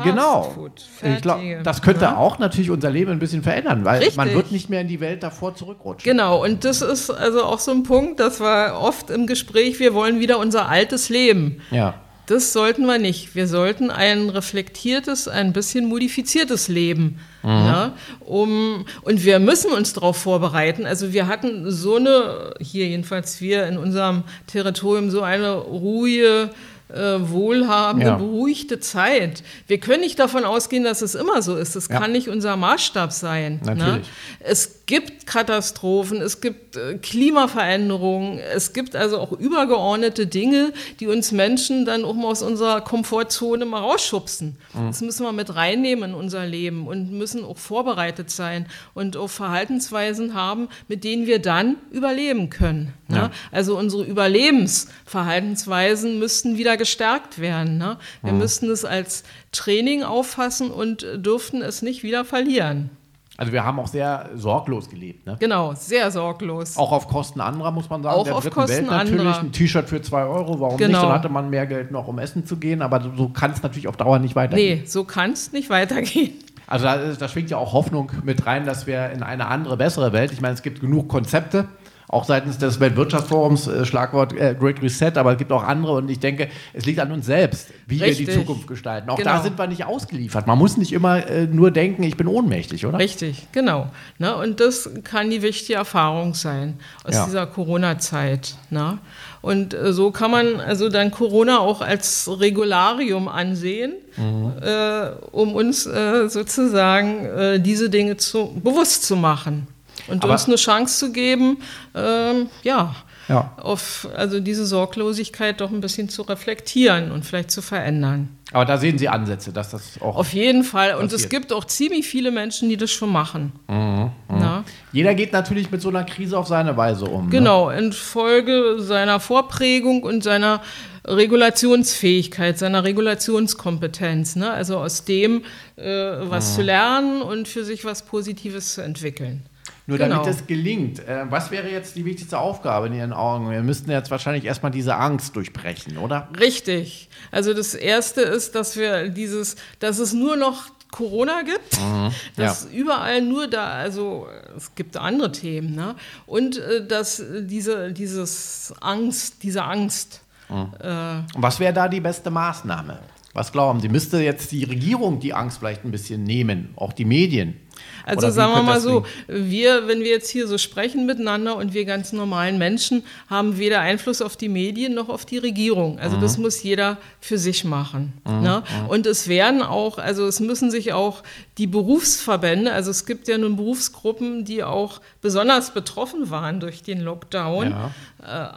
[0.04, 0.70] genau.
[1.02, 2.18] Ich glaube, das könnte ja.
[2.18, 4.18] auch natürlich unser Leben ein bisschen verändern, weil Richtig.
[4.18, 6.10] man wird nicht mehr in die Welt davor zurückrutschen.
[6.10, 9.94] Genau, und das ist also auch so ein Punkt, das war oft im Gespräch, wir
[9.94, 11.62] wollen wieder unser altes Leben.
[11.72, 11.96] Ja.
[12.28, 13.36] Das sollten wir nicht.
[13.36, 17.20] Wir sollten ein reflektiertes, ein bisschen modifiziertes Leben.
[17.44, 17.50] Mhm.
[17.50, 20.88] Ja, um, und wir müssen uns darauf vorbereiten.
[20.88, 26.50] Also wir hatten so eine, hier jedenfalls wir in unserem Territorium, so eine ruhige
[26.90, 28.16] äh, wohlhabende, ja.
[28.16, 29.44] beruhigte Zeit.
[29.68, 31.76] Wir können nicht davon ausgehen, dass es immer so ist.
[31.76, 32.00] Das ja.
[32.00, 33.60] kann nicht unser Maßstab sein.
[33.64, 33.76] Ne?
[33.76, 34.08] Natürlich.
[34.08, 34.14] Ne?
[34.40, 41.32] Es gibt Katastrophen, es gibt äh, Klimaveränderungen, es gibt also auch übergeordnete Dinge, die uns
[41.32, 44.58] Menschen dann auch mal aus unserer Komfortzone mal rausschubsen.
[44.74, 44.88] Mhm.
[44.88, 49.30] Das müssen wir mit reinnehmen in unser Leben und müssen auch vorbereitet sein und auch
[49.30, 52.94] Verhaltensweisen haben, mit denen wir dann überleben können.
[53.08, 53.18] Ne?
[53.18, 53.32] Ja.
[53.52, 57.78] Also unsere Überlebensverhaltensweisen müssten wieder gestärkt werden.
[57.78, 57.98] Ne?
[58.22, 58.40] Wir mhm.
[58.40, 62.90] müssten es als Training auffassen und dürften es nicht wieder verlieren.
[63.38, 65.26] Also wir haben auch sehr sorglos gelebt.
[65.26, 65.36] Ne?
[65.40, 66.78] Genau, sehr sorglos.
[66.78, 68.16] Auch auf Kosten anderer, muss man sagen.
[68.16, 69.20] Auch Der auf Kosten Welt natürlich.
[69.20, 69.40] Anderer.
[69.42, 71.00] Ein T-Shirt für zwei Euro, warum genau.
[71.00, 71.04] nicht?
[71.04, 72.82] Dann hatte man mehr Geld noch, um essen zu gehen.
[72.82, 74.80] Aber so kann es natürlich auf Dauer nicht weitergehen.
[74.80, 76.34] Nee, so kann es nicht weitergehen.
[76.68, 80.14] Also da, da schwingt ja auch Hoffnung mit rein, dass wir in eine andere, bessere
[80.14, 81.68] Welt, ich meine, es gibt genug Konzepte,
[82.08, 86.10] auch seitens des Weltwirtschaftsforums, äh, Schlagwort äh, Great Reset, aber es gibt auch andere und
[86.10, 88.28] ich denke, es liegt an uns selbst, wie Richtig.
[88.28, 89.10] wir die Zukunft gestalten.
[89.10, 89.32] Auch genau.
[89.32, 90.46] da sind wir nicht ausgeliefert.
[90.48, 93.00] Man muss nicht immer äh, nur denken, ich bin ohnmächtig, oder?
[93.00, 93.90] Richtig, genau.
[94.20, 94.36] Ne?
[94.36, 97.26] Und das kann die wichtige Erfahrung sein aus ja.
[97.26, 98.56] dieser Corona-Zeit.
[98.70, 99.00] Ne?
[99.42, 104.54] Und äh, so kann man also dann Corona auch als Regularium ansehen, mhm.
[104.62, 109.68] äh, um uns äh, sozusagen diese Dinge zu, bewusst zu machen
[110.08, 111.58] und Aber uns eine Chance zu geben,
[111.94, 112.96] ähm, ja,
[113.28, 118.30] ja, auf also diese Sorglosigkeit doch ein bisschen zu reflektieren und vielleicht zu verändern.
[118.52, 120.16] Aber da sehen Sie Ansätze, dass das auch.
[120.16, 120.94] Auf jeden Fall.
[120.96, 121.22] Und passiert.
[121.22, 123.52] es gibt auch ziemlich viele Menschen, die das schon machen.
[123.68, 124.64] Mhm, mh.
[124.92, 127.26] Jeder geht natürlich mit so einer Krise auf seine Weise um.
[127.26, 127.32] Ne?
[127.32, 127.78] Genau, ne?
[127.78, 130.62] infolge seiner Vorprägung und seiner
[131.06, 134.36] Regulationsfähigkeit, seiner Regulationskompetenz.
[134.36, 134.52] Ne?
[134.52, 135.44] Also aus dem
[135.76, 136.56] äh, was mhm.
[136.56, 139.44] zu lernen und für sich was Positives zu entwickeln.
[139.88, 140.16] Nur genau.
[140.16, 143.52] damit das gelingt, äh, was wäre jetzt die wichtigste Aufgabe in Ihren Augen?
[143.52, 146.28] Wir müssten jetzt wahrscheinlich erstmal diese Angst durchbrechen, oder?
[146.40, 147.10] Richtig.
[147.32, 152.64] Also das Erste ist, dass wir dieses, dass es nur noch Corona gibt, mhm, dass
[152.72, 152.80] ja.
[152.80, 155.96] überall nur da, also es gibt andere Themen, ne?
[156.26, 160.22] Und äh, dass diese, dieses Angst, diese Angst.
[160.50, 160.72] Mhm.
[160.80, 163.00] Äh, Was wäre da die beste Maßnahme?
[163.34, 163.90] Was glauben Sie?
[163.90, 167.60] Müsste jetzt die Regierung die Angst vielleicht ein bisschen nehmen, auch die Medien?
[168.06, 171.86] Also sagen wir mal so, wir, wenn wir jetzt hier so sprechen miteinander und wir
[171.86, 176.00] ganz normalen Menschen, haben weder Einfluss auf die Medien noch auf die Regierung.
[176.00, 176.22] Also mhm.
[176.22, 178.14] das muss jeder für sich machen.
[178.26, 178.42] Mhm.
[178.42, 178.64] Ne?
[178.84, 178.90] Mhm.
[178.90, 181.24] Und es werden auch, also es müssen sich auch
[181.58, 187.02] die Berufsverbände, also es gibt ja nun Berufsgruppen, die auch besonders betroffen waren durch den
[187.02, 187.72] Lockdown.
[187.72, 187.92] Ja.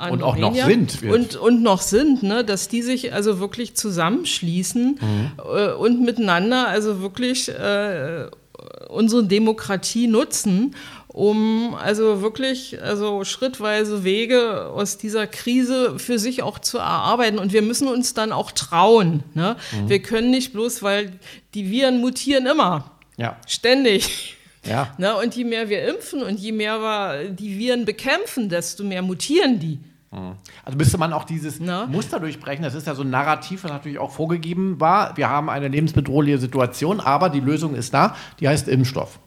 [0.06, 1.02] Äh, und auch noch sind.
[1.02, 2.44] Und, und noch sind, ne?
[2.44, 5.32] dass die sich also wirklich zusammenschließen mhm.
[5.38, 8.26] äh, und miteinander also wirklich äh,
[8.88, 10.74] unsere Demokratie nutzen,
[11.08, 17.38] um also wirklich also schrittweise Wege aus dieser Krise für sich auch zu erarbeiten.
[17.38, 19.22] Und wir müssen uns dann auch trauen.
[19.34, 19.56] Ne?
[19.72, 19.88] Mhm.
[19.88, 21.12] Wir können nicht bloß, weil
[21.54, 22.92] die Viren mutieren immer.
[23.16, 23.36] Ja.
[23.46, 24.36] Ständig.
[24.64, 24.94] Ja.
[24.98, 25.16] Ne?
[25.16, 29.58] Und je mehr wir impfen und je mehr wir die Viren bekämpfen, desto mehr mutieren
[29.58, 29.78] die.
[30.10, 30.34] Mhm.
[30.64, 31.86] Also müsste man auch dieses Na?
[31.86, 32.62] Muster durchbrechen.
[32.62, 35.16] Das ist ja so ein Narrativ, das natürlich auch vorgegeben war.
[35.16, 39.18] Wir haben eine lebensbedrohliche Situation, aber die Lösung ist da, die heißt Impfstoff.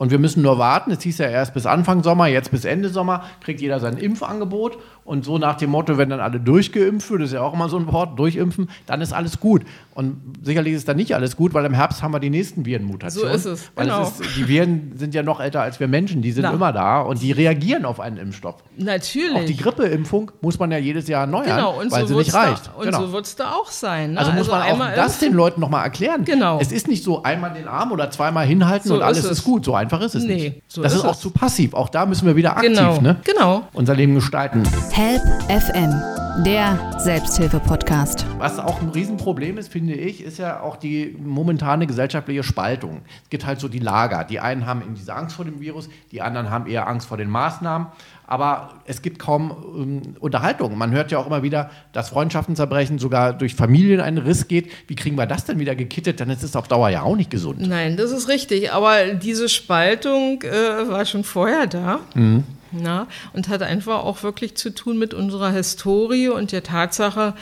[0.00, 0.90] Und wir müssen nur warten.
[0.92, 4.78] Es hieß ja erst bis Anfang Sommer, jetzt bis Ende Sommer kriegt jeder sein Impfangebot.
[5.04, 7.76] Und so nach dem Motto, wenn dann alle durchgeimpft wird, ist ja auch immer so
[7.76, 9.62] ein Wort, durchimpfen, dann ist alles gut.
[9.92, 13.38] Und sicherlich ist dann nicht alles gut, weil im Herbst haben wir die nächsten Virenmutationen.
[13.38, 13.70] So ist es.
[13.74, 14.02] Weil genau.
[14.04, 16.52] es ist, die Viren sind ja noch älter als wir Menschen, die sind Na.
[16.52, 18.62] immer da und die reagieren auf einen Impfstoff.
[18.76, 19.34] Natürlich.
[19.34, 21.82] Auch die Grippeimpfung muss man ja jedes Jahr erneuern, genau.
[21.90, 22.68] weil so sie nicht reicht.
[22.68, 23.00] Da, und genau.
[23.02, 24.12] so wird es da auch sein.
[24.12, 24.20] Ne?
[24.20, 26.24] Also muss also man auch das den Leuten nochmal erklären.
[26.24, 26.60] Genau.
[26.60, 29.44] Es ist nicht so einmal den Arm oder zweimal hinhalten so und alles ist, ist,
[29.44, 29.64] gut.
[29.64, 30.62] So einfach ist es nee, nicht.
[30.68, 31.74] So das ist, ist auch zu passiv.
[31.74, 33.00] Auch da müssen wir wieder aktiv genau.
[33.00, 33.16] Ne?
[33.24, 33.68] genau.
[33.72, 34.62] unser Leben gestalten.
[34.92, 35.94] Help FM,
[36.38, 38.24] der Selbsthilfe-Podcast.
[38.38, 43.02] Was auch ein Riesenproblem ist, finde ich, ist ja auch die momentane gesellschaftliche Spaltung.
[43.24, 44.24] Es gibt halt so die Lager.
[44.24, 47.16] Die einen haben eben diese Angst vor dem Virus, die anderen haben eher Angst vor
[47.16, 47.88] den Maßnahmen.
[48.26, 50.78] Aber es gibt kaum ähm, Unterhaltung.
[50.78, 54.70] Man hört ja auch immer wieder, dass Freundschaften zerbrechen, sogar durch Familien ein Riss geht.
[54.86, 56.20] Wie kriegen wir das denn wieder gekittet?
[56.20, 57.66] Dann ist es auf Dauer ja auch nicht gesund.
[57.66, 58.72] Nein, das ist richtig.
[58.72, 61.98] Aber diese Spaltung äh, war schon vorher da.
[62.14, 62.44] Mhm.
[62.72, 67.34] Na, und hat einfach auch wirklich zu tun mit unserer Historie und der Tatsache,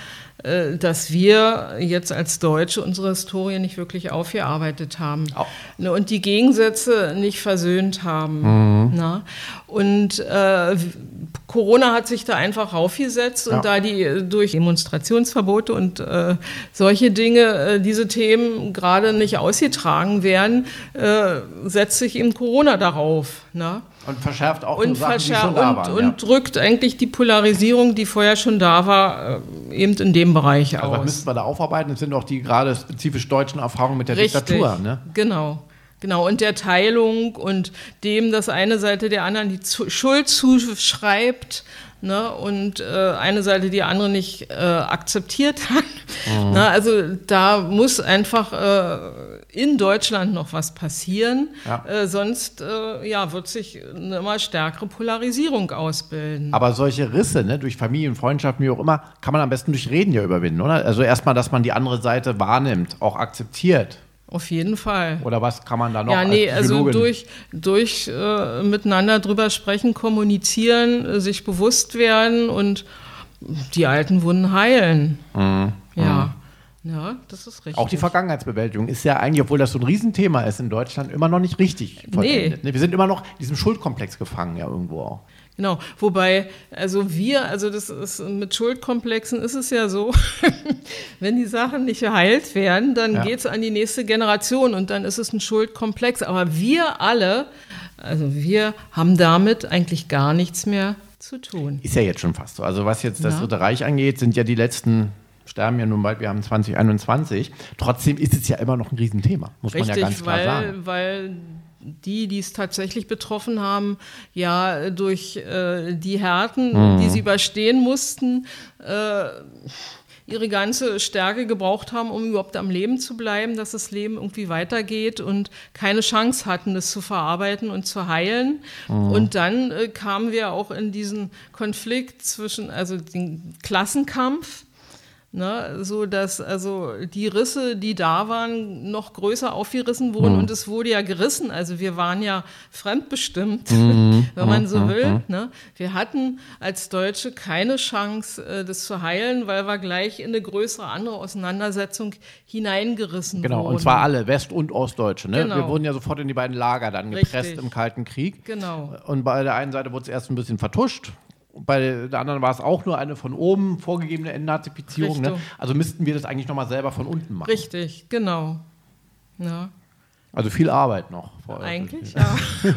[0.44, 5.90] äh, dass wir jetzt als Deutsche unsere Historie nicht wirklich aufgearbeitet haben oh.
[5.90, 8.42] und die Gegensätze nicht versöhnt haben.
[8.42, 8.78] Mhm.
[9.66, 10.76] Und äh,
[11.46, 13.60] Corona hat sich da einfach raufgesetzt und ja.
[13.62, 16.36] da die äh, durch Demonstrationsverbote und äh,
[16.72, 23.42] solche Dinge, äh, diese Themen gerade nicht ausgetragen werden, äh, setzt sich eben Corona darauf.
[23.52, 23.82] Ne?
[24.08, 25.92] Und verschärft auch und Sachen, verschärft, die schon da waren.
[25.92, 26.08] Und, ja.
[26.08, 29.40] und drückt eigentlich die Polarisierung, die vorher schon da war,
[29.70, 30.98] äh, eben in dem Bereich also aus.
[30.98, 31.90] Was müssten wir da aufarbeiten?
[31.90, 34.78] Das sind auch die gerade spezifisch deutschen Erfahrungen mit der Richtig, Diktatur.
[34.82, 34.98] Ne?
[35.14, 35.62] Genau.
[36.00, 37.72] Genau, und der Teilung und
[38.04, 39.58] dem, dass eine Seite der anderen die
[39.90, 41.64] Schuld zuschreibt
[42.00, 45.84] ne, und äh, eine Seite die andere nicht äh, akzeptiert hat.
[46.26, 46.52] Mhm.
[46.52, 51.84] Na, also da muss einfach äh, in Deutschland noch was passieren, ja.
[51.86, 56.52] Äh, sonst äh, ja, wird sich eine immer stärkere Polarisierung ausbilden.
[56.52, 59.88] Aber solche Risse ne, durch Familien, Freundschaften, wie auch immer, kann man am besten durch
[59.88, 60.84] Reden ja überwinden, oder?
[60.84, 63.98] Also erstmal, dass man die andere Seite wahrnimmt, auch akzeptiert.
[64.30, 65.20] Auf jeden Fall.
[65.24, 66.12] Oder was kann man da noch?
[66.12, 72.84] Ja, nee, also durch, durch äh, miteinander drüber sprechen, kommunizieren, äh, sich bewusst werden und
[73.74, 75.18] die alten Wunden heilen.
[75.34, 75.72] Mhm.
[75.94, 76.26] Ja.
[76.26, 76.37] Mhm.
[76.84, 77.76] Ja, das ist richtig.
[77.76, 81.28] Auch die Vergangenheitsbewältigung ist ja eigentlich, obwohl das so ein Riesenthema ist in Deutschland, immer
[81.28, 82.62] noch nicht richtig vollendet.
[82.62, 82.72] Nee.
[82.72, 85.20] Wir sind immer noch in diesem Schuldkomplex gefangen, ja, irgendwo auch.
[85.56, 90.14] Genau, wobei, also wir, also das ist mit Schuldkomplexen ist es ja so,
[91.20, 93.24] wenn die Sachen nicht geheilt werden, dann ja.
[93.24, 96.22] geht es an die nächste Generation und dann ist es ein Schuldkomplex.
[96.22, 97.46] Aber wir alle,
[97.96, 101.80] also wir haben damit eigentlich gar nichts mehr zu tun.
[101.82, 102.62] Ist ja jetzt schon fast so.
[102.62, 103.40] Also was jetzt das ja.
[103.40, 105.10] Dritte Reich angeht, sind ja die letzten
[105.48, 107.50] sterben ja nun bald, wir haben 2021.
[107.76, 110.44] Trotzdem ist es ja immer noch ein Riesenthema, muss Richtig, man ja ganz klar weil,
[110.44, 110.86] sagen.
[110.86, 111.36] Weil
[111.80, 113.98] die, die es tatsächlich betroffen haben,
[114.34, 117.00] ja durch äh, die Härten, mhm.
[117.00, 118.46] die sie überstehen mussten,
[118.84, 119.24] äh,
[120.26, 124.50] ihre ganze Stärke gebraucht haben, um überhaupt am Leben zu bleiben, dass das Leben irgendwie
[124.50, 128.60] weitergeht und keine Chance hatten, das zu verarbeiten und zu heilen.
[128.88, 129.10] Mhm.
[129.10, 134.66] Und dann äh, kamen wir auch in diesen Konflikt zwischen, also den Klassenkampf
[135.30, 140.38] Ne, so dass also die Risse, die da waren, noch größer aufgerissen wurden mhm.
[140.38, 141.50] und es wurde ja gerissen.
[141.50, 144.26] Also wir waren ja fremdbestimmt, mhm.
[144.34, 144.88] wenn man so mhm.
[144.88, 145.06] will.
[145.06, 145.22] Mhm.
[145.28, 145.50] Ne?
[145.76, 150.40] Wir hatten als Deutsche keine Chance, äh, das zu heilen, weil wir gleich in eine
[150.40, 152.14] größere andere Auseinandersetzung
[152.46, 153.64] hineingerissen genau, wurden.
[153.64, 155.30] Genau, und zwar alle, West- und Ostdeutsche.
[155.30, 155.42] Ne?
[155.42, 155.56] Genau.
[155.56, 157.62] Wir wurden ja sofort in die beiden Lager dann gepresst Richtig.
[157.62, 158.46] im Kalten Krieg.
[158.46, 158.96] Genau.
[159.04, 161.12] Und bei der einen Seite wurde es erst ein bisschen vertuscht
[161.54, 165.20] bei der anderen war es auch nur eine von oben vorgegebene Entnazifizierung.
[165.20, 165.38] Ne?
[165.56, 167.50] Also müssten wir das eigentlich nochmal selber von unten machen.
[167.50, 168.60] Richtig, genau.
[169.38, 169.70] Ja.
[170.32, 171.32] Also viel Arbeit noch.
[171.60, 172.36] Eigentlich, ja.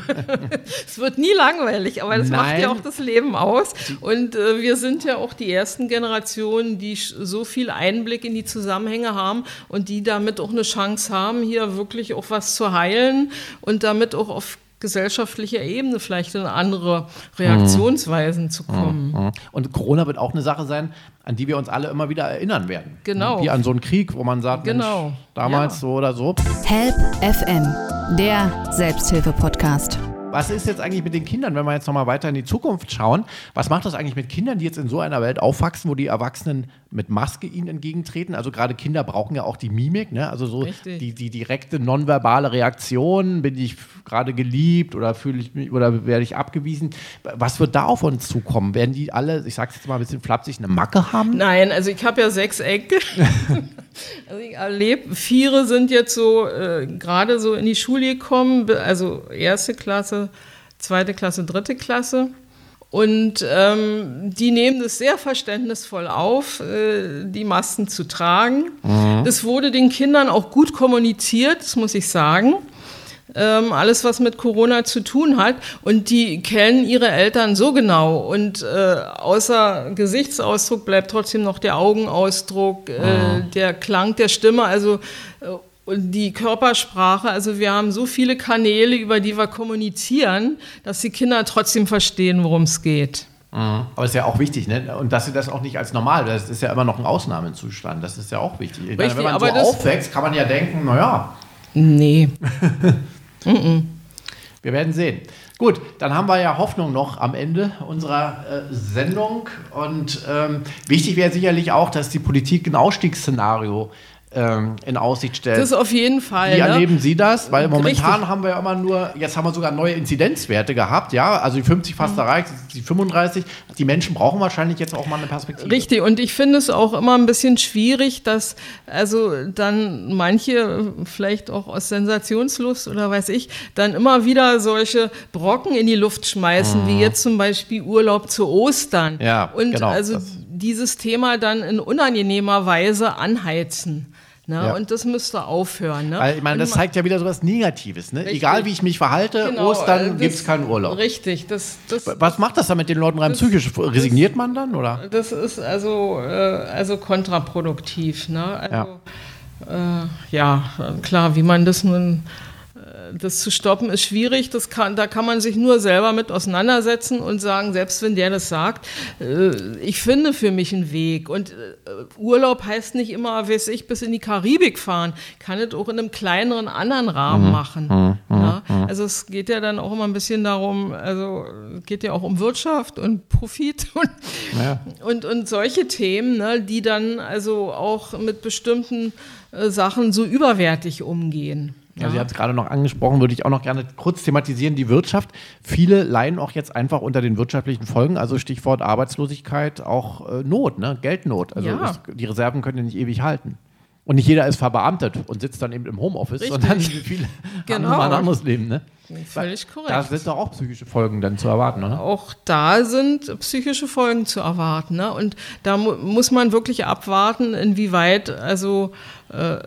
[0.85, 2.39] es wird nie langweilig, aber das Nein.
[2.39, 3.73] macht ja auch das Leben aus.
[3.99, 8.45] Und äh, wir sind ja auch die ersten Generationen, die so viel Einblick in die
[8.45, 13.33] Zusammenhänge haben und die damit auch eine Chance haben, hier wirklich auch was zu heilen
[13.59, 17.07] und damit auch auf gesellschaftlicher Ebene vielleicht in andere
[17.39, 18.49] Reaktionsweisen mhm.
[18.49, 19.11] zu kommen.
[19.11, 19.31] Mhm.
[19.53, 20.91] Und Corona wird auch eine Sache sein,
[21.23, 22.97] an die wir uns alle immer wieder erinnern werden.
[23.05, 23.41] Genau.
[23.41, 25.03] Wie an so einen Krieg, wo man sagt, genau.
[25.03, 25.79] Mensch, damals ja.
[25.79, 26.35] so oder so.
[26.65, 27.65] Help FM,
[28.17, 29.97] der Selbsthilfe-Podcast.
[30.31, 32.91] Was ist jetzt eigentlich mit den Kindern, wenn wir jetzt nochmal weiter in die Zukunft
[32.91, 33.25] schauen?
[33.53, 36.07] Was macht das eigentlich mit Kindern, die jetzt in so einer Welt aufwachsen, wo die
[36.07, 38.35] Erwachsenen mit Maske ihnen entgegentreten?
[38.35, 40.29] Also gerade Kinder brauchen ja auch die Mimik, ne?
[40.29, 43.41] also so die, die direkte nonverbale Reaktion.
[43.41, 46.89] Bin ich gerade geliebt oder fühle ich mich oder werde ich abgewiesen?
[47.23, 48.75] Was wird da auf uns zukommen?
[48.75, 51.37] Werden die alle, ich sage es jetzt mal ein bisschen flapsig, eine Macke haben?
[51.37, 52.99] Nein, also ich habe ja sechs Enkel.
[54.27, 59.23] also ich erlebe, vier sind jetzt so äh, gerade so in die Schule gekommen, also
[59.29, 60.29] erste Klasse,
[60.77, 62.31] zweite Klasse, dritte Klasse.
[62.91, 68.71] Und ähm, die nehmen es sehr verständnisvoll auf, äh, die Masken zu tragen.
[68.83, 69.23] Mhm.
[69.23, 72.55] Das wurde den Kindern auch gut kommuniziert, das muss ich sagen.
[73.33, 75.55] Ähm, alles, was mit Corona zu tun hat.
[75.83, 78.17] Und die kennen ihre Eltern so genau.
[78.17, 83.51] Und äh, außer Gesichtsausdruck bleibt trotzdem noch der Augenausdruck, äh, mhm.
[83.51, 84.63] der Klang der Stimme.
[84.63, 84.95] Also
[85.39, 85.45] äh,
[85.91, 91.09] und die Körpersprache, also wir haben so viele Kanäle, über die wir kommunizieren, dass die
[91.09, 93.27] Kinder trotzdem verstehen, worum es geht.
[93.51, 93.57] Mhm.
[93.57, 94.95] Aber es ist ja auch wichtig, ne?
[94.97, 98.01] Und dass sie das auch nicht als normal, das ist ja immer noch ein Ausnahmezustand,
[98.01, 98.87] das ist ja auch wichtig.
[98.87, 101.33] Richtig, meine, wenn man so aufwächst, kann man ja denken, naja.
[101.73, 102.29] Nee.
[103.43, 105.19] wir werden sehen.
[105.57, 109.47] Gut, dann haben wir ja Hoffnung noch am Ende unserer äh, Sendung.
[109.69, 115.37] Und ähm, wichtig wäre sicherlich auch, dass die Politik ein Ausstiegsszenario äh, ähm, in Aussicht
[115.37, 115.57] stellt.
[115.57, 116.55] Das auf jeden Fall.
[116.55, 116.67] Wie ne?
[116.67, 117.51] erleben Sie das?
[117.51, 118.27] Weil momentan Richtig.
[118.29, 121.63] haben wir ja immer nur, jetzt haben wir sogar neue Inzidenzwerte gehabt, ja, also die
[121.63, 122.19] 50 fast mhm.
[122.19, 123.43] erreicht, die 35.
[123.77, 125.69] Die Menschen brauchen wahrscheinlich jetzt auch mal eine Perspektive.
[125.69, 131.49] Richtig, und ich finde es auch immer ein bisschen schwierig, dass also dann manche, vielleicht
[131.49, 136.83] auch aus Sensationslust oder weiß ich, dann immer wieder solche Brocken in die Luft schmeißen,
[136.83, 136.87] mhm.
[136.87, 139.19] wie jetzt zum Beispiel Urlaub zu Ostern.
[139.21, 144.13] Ja, und genau, also dieses Thema dann in unangenehmer Weise anheizen.
[144.51, 144.57] Ne?
[144.57, 144.75] Ja.
[144.75, 146.09] Und das müsste aufhören.
[146.09, 146.19] Ne?
[146.19, 148.11] Weil, ich meine, das zeigt ja wieder so was Negatives.
[148.11, 148.25] Ne?
[148.25, 150.97] Egal, wie ich mich verhalte, genau, Ostern äh, gibt es keinen Urlaub.
[150.97, 151.47] Richtig.
[151.47, 153.71] Das, das, was macht das dann mit den Leuten rein das, psychisch?
[153.77, 154.75] Resigniert man dann?
[154.75, 155.07] Oder?
[155.09, 158.27] Das ist also, äh, also kontraproduktiv.
[158.27, 158.43] Ne?
[158.43, 158.75] Also,
[159.69, 160.01] ja.
[160.01, 160.63] Äh, ja,
[161.01, 162.23] klar, wie man das nun
[163.13, 164.49] das zu stoppen ist schwierig.
[164.49, 168.29] Das kann, da kann man sich nur selber mit auseinandersetzen und sagen, selbst wenn der
[168.29, 168.87] das sagt,
[169.19, 171.29] äh, ich finde für mich einen Weg.
[171.29, 171.55] Und äh,
[172.17, 175.13] Urlaub heißt nicht immer, weiß ich, bis in die Karibik fahren.
[175.39, 177.51] Kann es auch in einem kleineren anderen Rahmen mhm.
[177.51, 177.87] machen.
[177.87, 178.35] Mhm.
[178.35, 178.63] Ja?
[178.67, 178.83] Mhm.
[178.85, 181.45] Also es geht ja dann auch immer ein bisschen darum, also
[181.77, 184.09] es geht ja auch um Wirtschaft und Profit und,
[184.59, 184.79] ja.
[185.05, 189.13] und, und solche Themen, ne, die dann also auch mit bestimmten
[189.51, 191.75] äh, Sachen so überwertig umgehen.
[191.95, 192.03] Ja.
[192.03, 194.87] Also, Sie haben es gerade noch angesprochen, würde ich auch noch gerne kurz thematisieren, die
[194.87, 195.29] Wirtschaft.
[195.61, 200.79] Viele leiden auch jetzt einfach unter den wirtschaftlichen Folgen, also Stichwort Arbeitslosigkeit, auch äh, Not,
[200.79, 200.97] ne?
[201.01, 201.55] Geldnot.
[201.55, 201.89] Also ja.
[201.89, 203.57] es, die Reserven können ja nicht ewig halten.
[204.03, 206.61] Und nicht jeder ist verbeamtet und sitzt dann eben im Homeoffice, Richtig.
[206.61, 207.27] sondern viele
[207.65, 207.89] genau.
[207.89, 208.67] haben ein anderes Leben.
[208.67, 208.81] Ne?
[209.25, 209.91] Völlig korrekt.
[209.91, 211.99] Da sind doch auch psychische Folgen dann zu erwarten, oder?
[211.99, 214.95] Auch da sind psychische Folgen zu erwarten.
[214.95, 215.11] Ne?
[215.11, 218.91] Und da mu muss man wirklich abwarten, inwieweit also
[219.31, 219.59] äh,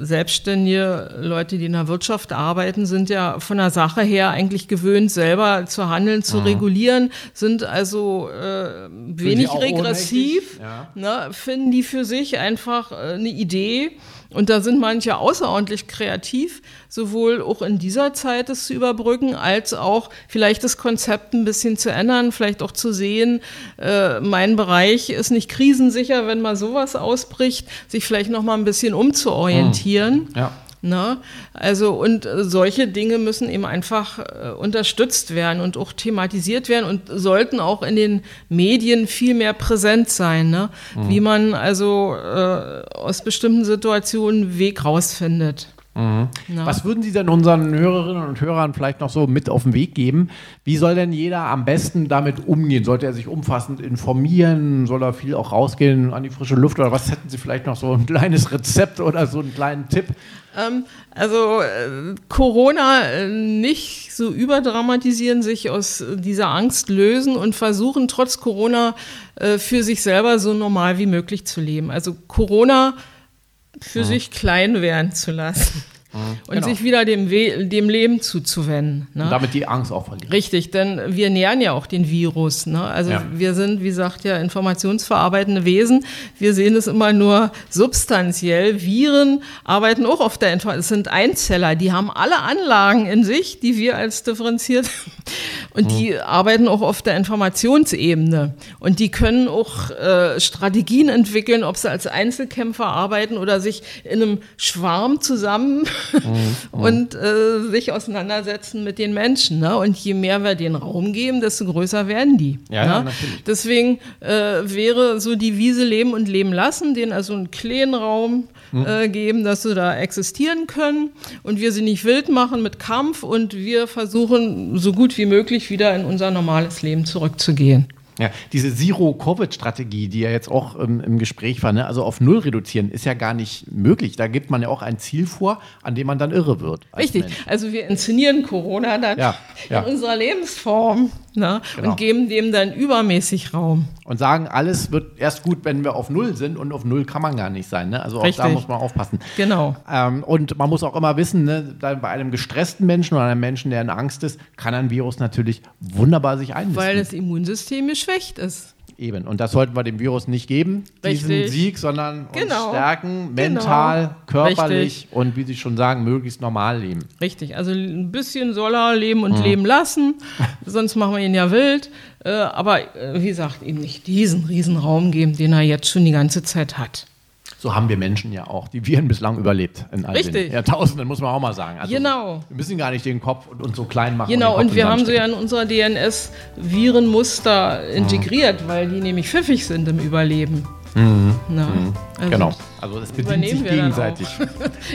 [0.00, 5.12] selbstständige Leute, die in der Wirtschaft arbeiten, sind ja von der Sache her eigentlich gewöhnt,
[5.12, 6.42] selber zu handeln, zu mhm.
[6.42, 10.88] regulieren, sind also äh, wenig regressiv, ja.
[10.94, 13.92] ne, finden die für sich einfach äh, eine Idee
[14.34, 19.74] und da sind manche außerordentlich kreativ, sowohl auch in dieser Zeit es zu überbrücken, als
[19.74, 23.40] auch vielleicht das Konzept ein bisschen zu ändern, vielleicht auch zu sehen,
[23.78, 28.64] äh, mein Bereich ist nicht krisensicher, wenn mal sowas ausbricht, sich vielleicht noch mal ein
[28.64, 30.28] bisschen umzuorientieren.
[30.28, 30.28] Hm.
[30.34, 30.52] Ja.
[30.84, 31.18] Ne?
[31.54, 37.02] Also und solche Dinge müssen eben einfach äh, unterstützt werden und auch thematisiert werden und
[37.08, 40.70] sollten auch in den Medien viel mehr präsent sein, ne?
[40.96, 41.08] Mhm.
[41.08, 45.68] wie man also äh, aus bestimmten Situationen Weg rausfindet.
[45.94, 46.28] Mhm.
[46.64, 49.94] Was würden Sie denn unseren Hörerinnen und Hörern vielleicht noch so mit auf den Weg
[49.94, 50.30] geben?
[50.64, 52.82] Wie soll denn jeder am besten damit umgehen?
[52.82, 54.86] Sollte er sich umfassend informieren?
[54.86, 56.78] Soll er viel auch rausgehen an die frische Luft?
[56.78, 60.06] Oder was hätten Sie vielleicht noch so ein kleines Rezept oder so einen kleinen Tipp?
[60.56, 68.08] Ähm, also äh, Corona äh, nicht so überdramatisieren, sich aus dieser Angst lösen und versuchen
[68.08, 68.94] trotz Corona
[69.36, 71.90] äh, für sich selber so normal wie möglich zu leben.
[71.90, 72.94] Also Corona
[73.82, 74.04] für ja.
[74.04, 75.84] sich klein werden zu lassen.
[76.12, 76.66] Und genau.
[76.66, 79.08] sich wieder dem, We dem Leben zuzuwenden.
[79.14, 79.24] Ne?
[79.24, 80.30] Und damit die Angst auch verlieren.
[80.30, 82.66] Richtig, denn wir nähern ja auch den Virus.
[82.66, 82.82] Ne?
[82.82, 83.24] Also ja.
[83.32, 86.04] wir sind, wie gesagt, ja informationsverarbeitende Wesen.
[86.38, 88.82] Wir sehen es immer nur substanziell.
[88.82, 90.80] Viren arbeiten auch auf der Information.
[90.80, 94.90] Es sind Einzeller, die haben alle Anlagen in sich, die wir als differenziert
[95.74, 95.96] und mhm.
[95.96, 98.54] die arbeiten auch auf der Informationsebene.
[98.80, 104.22] Und die können auch äh, Strategien entwickeln, ob sie als Einzelkämpfer arbeiten oder sich in
[104.22, 106.56] einem Schwarm zusammen mhm.
[106.72, 109.60] und äh, sich auseinandersetzen mit den Menschen.
[109.60, 109.76] Ne?
[109.76, 112.58] Und je mehr wir den Raum geben, desto größer werden die.
[112.70, 112.90] Ja, ne?
[112.90, 113.44] ja natürlich.
[113.46, 118.48] Deswegen äh, wäre so die Wiese leben und leben lassen, denen also einen kleinen Raum
[118.72, 118.86] mhm.
[118.86, 121.10] äh, geben, dass sie da existieren können
[121.42, 125.70] und wir sie nicht wild machen mit Kampf und wir versuchen so gut wie möglich
[125.70, 127.86] wieder in unser normales Leben zurückzugehen.
[128.18, 131.86] Ja, diese Zero-Covid-Strategie, die ja jetzt auch ähm, im Gespräch war, ne?
[131.86, 134.16] also auf Null reduzieren, ist ja gar nicht möglich.
[134.16, 136.86] Da gibt man ja auch ein Ziel vor, an dem man dann irre wird.
[136.96, 137.22] Richtig.
[137.22, 137.36] Mensch.
[137.46, 139.34] Also wir inszenieren Corona dann ja,
[139.70, 139.80] ja.
[139.80, 141.60] in unserer Lebensform ne?
[141.76, 141.90] Genau.
[141.90, 143.86] und geben dem dann übermäßig Raum.
[144.04, 147.22] Und sagen, alles wird erst gut, wenn wir auf Null sind und auf Null kann
[147.22, 147.90] man gar nicht sein.
[147.90, 148.02] Ne?
[148.02, 148.44] Also auch Richtig.
[148.44, 149.18] da muss man aufpassen.
[149.36, 149.76] Genau.
[149.90, 153.70] Ähm, und man muss auch immer wissen, ne, bei einem gestressten Menschen oder einem Menschen,
[153.70, 156.82] der in Angst ist, kann ein Virus natürlich wunderbar sich einmischen.
[156.82, 158.74] Weil das Immunsystem geschwächt ist.
[158.98, 159.26] Eben.
[159.26, 161.26] Und das sollten wir dem Virus nicht geben, Richtig.
[161.26, 162.66] diesen Sieg, sondern genau.
[162.66, 164.14] uns stärken, mental, genau.
[164.26, 165.12] körperlich Richtig.
[165.12, 167.00] und wie Sie schon sagen, möglichst normal leben.
[167.20, 167.56] Richtig.
[167.56, 169.42] Also ein bisschen soll er leben und mhm.
[169.42, 170.14] leben lassen,
[170.66, 171.90] sonst machen wir ihn ja wild.
[172.24, 176.12] Äh, aber äh, wie gesagt, ihm nicht diesen Riesenraum geben, den er jetzt schon die
[176.12, 177.06] ganze Zeit hat.
[177.62, 180.46] So haben wir Menschen ja auch die Viren bislang überlebt in all Richtig.
[180.46, 181.78] den Jahrtausenden, muss man auch mal sagen.
[181.78, 182.40] Also genau.
[182.48, 184.32] Wir müssen gar nicht den Kopf und uns so klein machen.
[184.32, 188.68] Genau, und, und wir haben so ja in unserer DNS Virenmuster integriert, mhm.
[188.68, 190.66] weil die nämlich pfiffig sind im Überleben.
[190.96, 191.38] Mhm.
[191.48, 191.92] Mhm.
[192.18, 192.52] Also genau.
[192.80, 194.26] Also es bedient sich gegenseitig.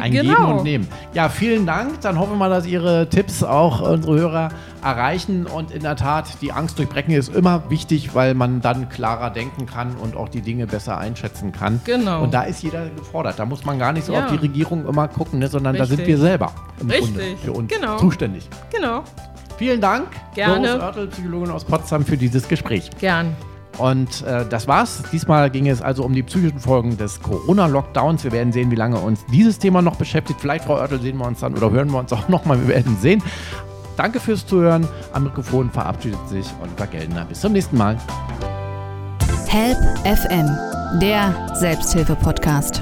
[0.02, 0.34] Ein genau.
[0.34, 0.88] Geben und Nehmen.
[1.14, 2.02] Ja, vielen Dank.
[2.02, 4.50] Dann hoffen wir mal, dass Ihre Tipps auch unsere Hörer
[4.84, 5.46] erreichen.
[5.46, 9.66] Und in der Tat, die Angst durchbrechen ist immer wichtig, weil man dann klarer denken
[9.66, 11.82] kann und auch die Dinge besser einschätzen kann.
[11.86, 12.24] Genau.
[12.24, 13.40] Und da ist jeder gefordert.
[13.40, 14.26] Da muss man gar nicht so ja.
[14.26, 15.90] auf die Regierung immer gucken, ne, sondern Richtig.
[15.90, 17.16] da sind wir selber im Richtig.
[17.16, 17.98] Grunde für uns genau.
[17.98, 18.50] zuständig.
[18.72, 19.04] Genau.
[19.58, 20.68] Vielen Dank, Gerne.
[20.68, 22.92] Doris Oertel, Psychologin aus Potsdam, für dieses Gespräch.
[23.00, 23.36] Gern.
[23.78, 25.04] Und äh, das war's.
[25.12, 28.24] Diesmal ging es also um die psychischen Folgen des Corona-Lockdowns.
[28.24, 30.42] Wir werden sehen, wie lange uns dieses Thema noch beschäftigt.
[30.42, 32.60] Vielleicht, Frau Oertel, sehen wir uns dann oder hören wir uns auch nochmal.
[32.62, 33.22] Wir werden sehen.
[33.98, 34.88] Danke fürs Zuhören.
[35.12, 37.26] Am Mikrofon verabschiedet sich Oliver Geldner.
[37.26, 37.98] Bis zum nächsten Mal.
[39.48, 40.48] Help FM,
[41.02, 42.82] der Selbsthilfe-Podcast.